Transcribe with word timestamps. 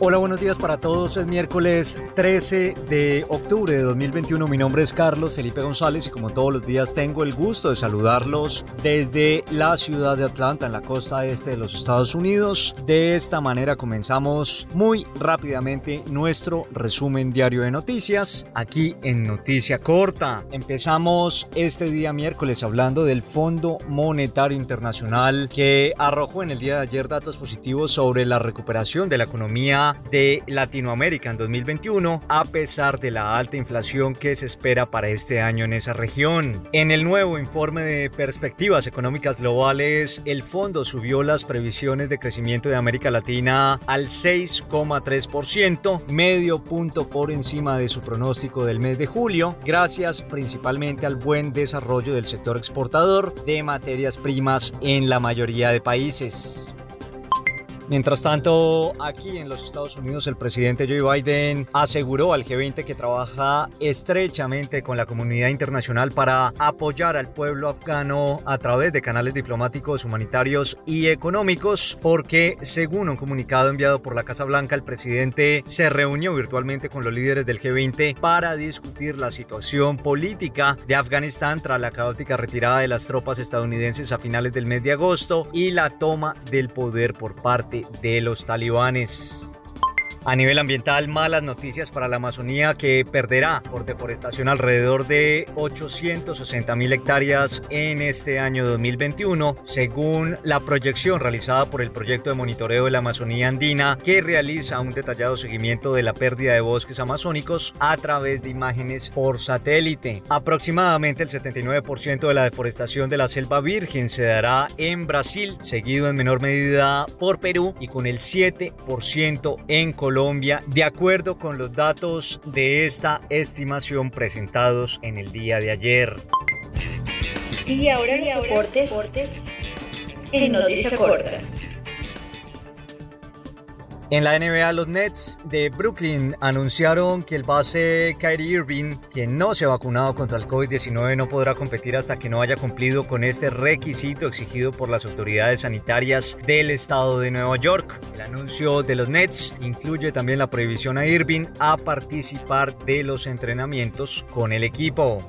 Hola, 0.00 0.18
buenos 0.18 0.38
días 0.38 0.56
para 0.58 0.76
todos. 0.76 1.16
Es 1.16 1.26
miércoles 1.26 2.00
13 2.14 2.74
de 2.88 3.26
octubre 3.30 3.72
de 3.72 3.82
2021. 3.82 4.46
Mi 4.46 4.56
nombre 4.56 4.84
es 4.84 4.92
Carlos 4.92 5.34
Felipe 5.34 5.60
González 5.60 6.06
y 6.06 6.10
como 6.10 6.30
todos 6.30 6.52
los 6.52 6.64
días 6.64 6.94
tengo 6.94 7.24
el 7.24 7.34
gusto 7.34 7.70
de 7.70 7.74
saludarlos 7.74 8.64
desde 8.80 9.42
la 9.50 9.76
ciudad 9.76 10.16
de 10.16 10.22
Atlanta, 10.22 10.66
en 10.66 10.72
la 10.72 10.82
costa 10.82 11.26
este 11.26 11.50
de 11.50 11.56
los 11.56 11.74
Estados 11.74 12.14
Unidos. 12.14 12.76
De 12.86 13.16
esta 13.16 13.40
manera 13.40 13.74
comenzamos 13.74 14.68
muy 14.72 15.04
rápidamente 15.18 16.04
nuestro 16.12 16.68
resumen 16.70 17.32
diario 17.32 17.62
de 17.62 17.72
noticias 17.72 18.46
aquí 18.54 18.94
en 19.02 19.24
Noticia 19.24 19.80
Corta. 19.80 20.44
Empezamos 20.52 21.48
este 21.56 21.90
día 21.90 22.12
miércoles 22.12 22.62
hablando 22.62 23.04
del 23.04 23.22
Fondo 23.22 23.78
Monetario 23.88 24.56
Internacional 24.56 25.48
que 25.52 25.92
arrojó 25.98 26.44
en 26.44 26.52
el 26.52 26.60
día 26.60 26.76
de 26.76 26.82
ayer 26.82 27.08
datos 27.08 27.36
positivos 27.36 27.90
sobre 27.90 28.24
la 28.24 28.38
recuperación 28.38 29.08
de 29.08 29.18
la 29.18 29.24
economía 29.24 29.87
de 30.10 30.42
Latinoamérica 30.46 31.30
en 31.30 31.36
2021 31.36 32.22
a 32.28 32.44
pesar 32.44 33.00
de 33.00 33.10
la 33.10 33.36
alta 33.36 33.56
inflación 33.56 34.14
que 34.14 34.34
se 34.36 34.46
espera 34.46 34.90
para 34.90 35.08
este 35.08 35.40
año 35.40 35.64
en 35.64 35.72
esa 35.72 35.92
región. 35.92 36.68
En 36.72 36.90
el 36.90 37.04
nuevo 37.04 37.38
informe 37.38 37.82
de 37.82 38.10
perspectivas 38.10 38.86
económicas 38.86 39.40
globales, 39.40 40.22
el 40.24 40.42
fondo 40.42 40.84
subió 40.84 41.22
las 41.22 41.44
previsiones 41.44 42.08
de 42.08 42.18
crecimiento 42.18 42.68
de 42.68 42.76
América 42.76 43.10
Latina 43.10 43.80
al 43.86 44.06
6,3%, 44.06 46.06
medio 46.08 46.62
punto 46.62 47.08
por 47.08 47.30
encima 47.30 47.78
de 47.78 47.88
su 47.88 48.00
pronóstico 48.00 48.64
del 48.64 48.80
mes 48.80 48.98
de 48.98 49.06
julio, 49.06 49.56
gracias 49.64 50.22
principalmente 50.22 51.06
al 51.06 51.16
buen 51.16 51.52
desarrollo 51.52 52.14
del 52.14 52.26
sector 52.26 52.56
exportador 52.56 53.34
de 53.44 53.62
materias 53.62 54.18
primas 54.18 54.74
en 54.80 55.08
la 55.08 55.20
mayoría 55.20 55.70
de 55.70 55.80
países. 55.80 56.74
Mientras 57.90 58.22
tanto, 58.22 58.92
aquí 59.00 59.38
en 59.38 59.48
los 59.48 59.64
Estados 59.64 59.96
Unidos, 59.96 60.26
el 60.26 60.36
presidente 60.36 60.86
Joe 60.86 61.22
Biden 61.22 61.66
aseguró 61.72 62.34
al 62.34 62.44
G20 62.44 62.84
que 62.84 62.94
trabaja 62.94 63.70
estrechamente 63.80 64.82
con 64.82 64.98
la 64.98 65.06
comunidad 65.06 65.48
internacional 65.48 66.12
para 66.12 66.52
apoyar 66.58 67.16
al 67.16 67.30
pueblo 67.30 67.70
afgano 67.70 68.40
a 68.44 68.58
través 68.58 68.92
de 68.92 69.00
canales 69.00 69.32
diplomáticos, 69.32 70.04
humanitarios 70.04 70.76
y 70.84 71.06
económicos, 71.06 71.98
porque 72.02 72.58
según 72.60 73.08
un 73.08 73.16
comunicado 73.16 73.70
enviado 73.70 74.02
por 74.02 74.14
la 74.14 74.24
Casa 74.24 74.44
Blanca, 74.44 74.74
el 74.74 74.82
presidente 74.82 75.64
se 75.66 75.88
reunió 75.88 76.34
virtualmente 76.34 76.90
con 76.90 77.02
los 77.02 77.14
líderes 77.14 77.46
del 77.46 77.58
G20 77.58 78.20
para 78.20 78.54
discutir 78.56 79.16
la 79.16 79.30
situación 79.30 79.96
política 79.96 80.76
de 80.86 80.94
Afganistán 80.94 81.58
tras 81.62 81.80
la 81.80 81.90
caótica 81.90 82.36
retirada 82.36 82.80
de 82.80 82.88
las 82.88 83.06
tropas 83.06 83.38
estadounidenses 83.38 84.12
a 84.12 84.18
finales 84.18 84.52
del 84.52 84.66
mes 84.66 84.82
de 84.82 84.92
agosto 84.92 85.48
y 85.54 85.70
la 85.70 85.88
toma 85.88 86.34
del 86.50 86.68
poder 86.68 87.14
por 87.14 87.34
parte 87.34 87.77
de 88.02 88.20
los 88.20 88.46
talibanes. 88.46 89.47
A 90.28 90.36
nivel 90.36 90.58
ambiental, 90.58 91.08
malas 91.08 91.42
noticias 91.42 91.90
para 91.90 92.06
la 92.06 92.16
Amazonía 92.16 92.74
que 92.74 93.06
perderá 93.10 93.62
por 93.62 93.86
deforestación 93.86 94.50
alrededor 94.50 95.06
de 95.06 95.48
860 95.56 96.76
mil 96.76 96.92
hectáreas 96.92 97.62
en 97.70 98.02
este 98.02 98.38
año 98.38 98.68
2021, 98.68 99.56
según 99.62 100.36
la 100.42 100.60
proyección 100.60 101.18
realizada 101.18 101.64
por 101.70 101.80
el 101.80 101.90
proyecto 101.92 102.28
de 102.28 102.36
monitoreo 102.36 102.84
de 102.84 102.90
la 102.90 102.98
Amazonía 102.98 103.48
andina, 103.48 103.96
que 104.04 104.20
realiza 104.20 104.80
un 104.80 104.92
detallado 104.92 105.34
seguimiento 105.38 105.94
de 105.94 106.02
la 106.02 106.12
pérdida 106.12 106.52
de 106.52 106.60
bosques 106.60 107.00
amazónicos 107.00 107.74
a 107.80 107.96
través 107.96 108.42
de 108.42 108.50
imágenes 108.50 109.08
por 109.08 109.38
satélite. 109.38 110.22
Aproximadamente 110.28 111.22
el 111.22 111.30
79% 111.30 112.28
de 112.28 112.34
la 112.34 112.44
deforestación 112.44 113.08
de 113.08 113.16
la 113.16 113.28
selva 113.28 113.62
virgen 113.62 114.10
se 114.10 114.24
dará 114.24 114.68
en 114.76 115.06
Brasil, 115.06 115.56
seguido 115.62 116.06
en 116.06 116.16
menor 116.16 116.42
medida 116.42 117.06
por 117.18 117.40
Perú 117.40 117.74
y 117.80 117.88
con 117.88 118.06
el 118.06 118.18
7% 118.18 119.56
en 119.68 119.94
Colombia 119.94 120.17
Colombia, 120.18 120.64
de 120.66 120.82
acuerdo 120.82 121.38
con 121.38 121.58
los 121.58 121.72
datos 121.74 122.40
de 122.44 122.86
esta 122.86 123.20
estimación 123.30 124.10
presentados 124.10 124.98
en 125.04 125.16
el 125.16 125.30
día 125.30 125.60
de 125.60 125.70
ayer. 125.70 126.16
Y 127.64 127.88
ahora, 127.88 128.16
y 128.16 128.28
ahora 128.28 128.48
deportes, 128.48 128.90
deportes 128.90 129.44
en 130.32 130.50
Noticia 130.50 130.96
Corta. 130.96 131.40
En 134.10 134.24
la 134.24 134.38
NBA, 134.38 134.72
los 134.72 134.88
Nets 134.88 135.38
de 135.44 135.68
Brooklyn 135.68 136.34
anunciaron 136.40 137.22
que 137.22 137.36
el 137.36 137.42
base 137.42 138.16
Kyrie 138.18 138.52
Irving, 138.52 138.94
quien 139.12 139.36
no 139.36 139.52
se 139.52 139.66
ha 139.66 139.68
vacunado 139.68 140.14
contra 140.14 140.38
el 140.38 140.46
COVID-19, 140.46 141.14
no 141.14 141.28
podrá 141.28 141.54
competir 141.54 141.94
hasta 141.94 142.18
que 142.18 142.30
no 142.30 142.40
haya 142.40 142.56
cumplido 142.56 143.06
con 143.06 143.22
este 143.22 143.50
requisito 143.50 144.26
exigido 144.26 144.72
por 144.72 144.88
las 144.88 145.04
autoridades 145.04 145.60
sanitarias 145.60 146.38
del 146.46 146.70
estado 146.70 147.20
de 147.20 147.30
Nueva 147.30 147.58
York. 147.58 148.00
El 148.14 148.22
anuncio 148.22 148.82
de 148.82 148.94
los 148.94 149.10
Nets 149.10 149.54
incluye 149.60 150.10
también 150.10 150.38
la 150.38 150.48
prohibición 150.48 150.96
a 150.96 151.04
Irving 151.04 151.44
a 151.58 151.76
participar 151.76 152.78
de 152.86 153.02
los 153.02 153.26
entrenamientos 153.26 154.24
con 154.30 154.54
el 154.54 154.64
equipo. 154.64 155.22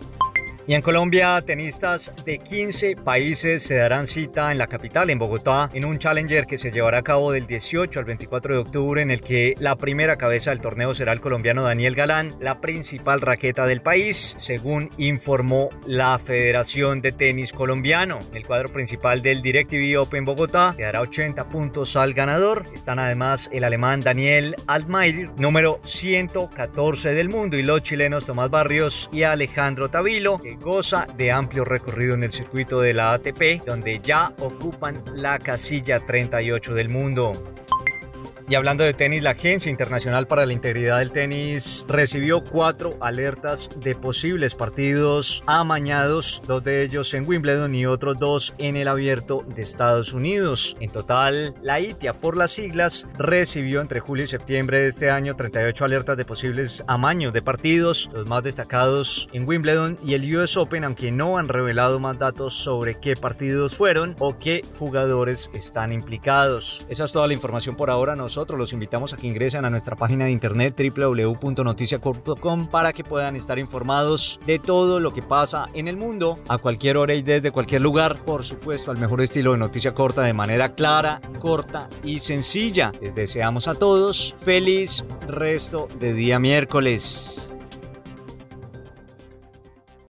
Y 0.69 0.75
en 0.75 0.83
Colombia, 0.83 1.41
tenistas 1.43 2.13
de 2.25 2.37
15 2.37 2.97
países 2.97 3.63
se 3.63 3.77
darán 3.77 4.05
cita 4.05 4.51
en 4.51 4.59
la 4.59 4.67
capital, 4.67 5.09
en 5.09 5.17
Bogotá, 5.17 5.67
en 5.73 5.83
un 5.83 5.97
Challenger 5.97 6.45
que 6.45 6.59
se 6.59 6.69
llevará 6.69 6.99
a 6.99 7.01
cabo 7.01 7.31
del 7.31 7.47
18 7.47 7.99
al 7.99 8.05
24 8.05 8.53
de 8.53 8.59
octubre, 8.59 9.01
en 9.01 9.09
el 9.09 9.21
que 9.21 9.55
la 9.57 9.77
primera 9.77 10.15
cabeza 10.17 10.51
del 10.51 10.61
torneo 10.61 10.93
será 10.93 11.11
el 11.11 11.21
colombiano 11.21 11.63
Daniel 11.63 11.95
Galán, 11.95 12.35
la 12.39 12.61
principal 12.61 13.19
raqueta 13.19 13.65
del 13.65 13.81
país, 13.81 14.35
según 14.37 14.91
informó 14.99 15.71
la 15.87 16.19
Federación 16.19 17.01
de 17.01 17.13
Tenis 17.13 17.51
Colombiano. 17.51 18.19
El 18.35 18.45
cuadro 18.45 18.71
principal 18.71 19.23
del 19.23 19.41
DirecTV 19.41 19.99
Open 19.99 20.23
Bogotá 20.23 20.75
le 20.77 20.83
dará 20.83 21.01
80 21.01 21.49
puntos 21.49 21.95
al 21.95 22.13
ganador. 22.13 22.67
Están 22.75 22.99
además 22.99 23.49
el 23.51 23.63
alemán 23.63 24.01
Daniel 24.01 24.55
Altmaier, 24.67 25.31
número 25.35 25.79
114 25.81 27.13
del 27.13 27.29
mundo, 27.29 27.57
y 27.57 27.63
los 27.63 27.81
chilenos 27.81 28.27
Tomás 28.27 28.51
Barrios 28.51 29.09
y 29.11 29.23
Alejandro 29.23 29.89
Tavilo, 29.89 30.39
goza 30.59 31.07
de 31.17 31.31
amplio 31.31 31.65
recorrido 31.65 32.13
en 32.13 32.23
el 32.23 32.33
circuito 32.33 32.79
de 32.79 32.93
la 32.93 33.13
ATP, 33.13 33.65
donde 33.65 33.99
ya 33.99 34.33
ocupan 34.39 35.03
la 35.13 35.39
casilla 35.39 36.05
38 36.05 36.73
del 36.73 36.89
mundo. 36.89 37.33
Y 38.49 38.55
hablando 38.55 38.83
de 38.83 38.95
tenis, 38.95 39.21
la 39.21 39.29
Agencia 39.31 39.69
Internacional 39.69 40.25
para 40.25 40.43
la 40.43 40.53
Integridad 40.53 40.97
del 40.97 41.11
Tenis 41.11 41.85
recibió 41.87 42.43
cuatro 42.43 42.97
alertas 42.99 43.69
de 43.75 43.93
posibles 43.93 44.55
partidos 44.55 45.43
amañados, 45.45 46.41
dos 46.47 46.63
de 46.63 46.81
ellos 46.81 47.13
en 47.13 47.29
Wimbledon 47.29 47.75
y 47.75 47.85
otros 47.85 48.17
dos 48.17 48.55
en 48.57 48.75
el 48.75 48.87
abierto 48.87 49.45
de 49.55 49.61
Estados 49.61 50.13
Unidos. 50.13 50.75
En 50.79 50.89
total, 50.89 51.53
la 51.61 51.79
ITIA, 51.79 52.13
por 52.13 52.35
las 52.35 52.49
siglas, 52.49 53.07
recibió 53.19 53.81
entre 53.81 53.99
julio 53.99 54.23
y 54.23 54.27
septiembre 54.27 54.81
de 54.81 54.87
este 54.87 55.11
año 55.11 55.35
38 55.35 55.85
alertas 55.85 56.17
de 56.17 56.25
posibles 56.25 56.83
amaños 56.87 57.33
de 57.33 57.43
partidos, 57.43 58.09
los 58.13 58.27
más 58.27 58.41
destacados 58.41 59.29
en 59.31 59.47
Wimbledon 59.47 59.99
y 60.03 60.15
el 60.15 60.35
US 60.35 60.57
Open, 60.57 60.85
aunque 60.85 61.11
no 61.11 61.37
han 61.37 61.49
revelado 61.49 61.99
más 61.99 62.17
datos 62.17 62.55
sobre 62.55 62.95
qué 62.95 63.15
partidos 63.15 63.77
fueron 63.77 64.15
o 64.17 64.39
qué 64.39 64.63
jugadores 64.79 65.51
están 65.53 65.93
implicados. 65.93 66.83
Esa 66.89 67.03
es 67.03 67.11
toda 67.11 67.27
la 67.27 67.33
información 67.33 67.75
por 67.75 67.91
ahora. 67.91 68.15
Nosotros 68.39 68.57
los 68.57 68.71
invitamos 68.71 69.11
a 69.11 69.17
que 69.17 69.27
ingresen 69.27 69.65
a 69.65 69.69
nuestra 69.69 69.97
página 69.97 70.23
de 70.23 70.31
internet 70.31 70.73
www.noticiacorp.com 70.95 72.69
para 72.69 72.93
que 72.93 73.03
puedan 73.03 73.35
estar 73.35 73.59
informados 73.59 74.39
de 74.45 74.59
todo 74.59 75.01
lo 75.01 75.11
que 75.11 75.21
pasa 75.21 75.67
en 75.73 75.89
el 75.89 75.97
mundo 75.97 76.39
a 76.47 76.57
cualquier 76.57 76.95
hora 76.95 77.15
y 77.15 77.21
desde 77.21 77.51
cualquier 77.51 77.81
lugar. 77.81 78.23
Por 78.23 78.45
supuesto, 78.45 78.91
al 78.91 78.97
mejor 78.97 79.21
estilo 79.21 79.51
de 79.51 79.57
noticia 79.57 79.93
corta 79.93 80.21
de 80.21 80.31
manera 80.31 80.73
clara, 80.73 81.19
corta 81.41 81.89
y 82.01 82.21
sencilla. 82.21 82.93
Les 83.01 83.13
deseamos 83.13 83.67
a 83.67 83.75
todos 83.75 84.33
feliz 84.37 85.05
resto 85.27 85.89
de 85.99 86.13
día 86.13 86.39
miércoles. 86.39 87.53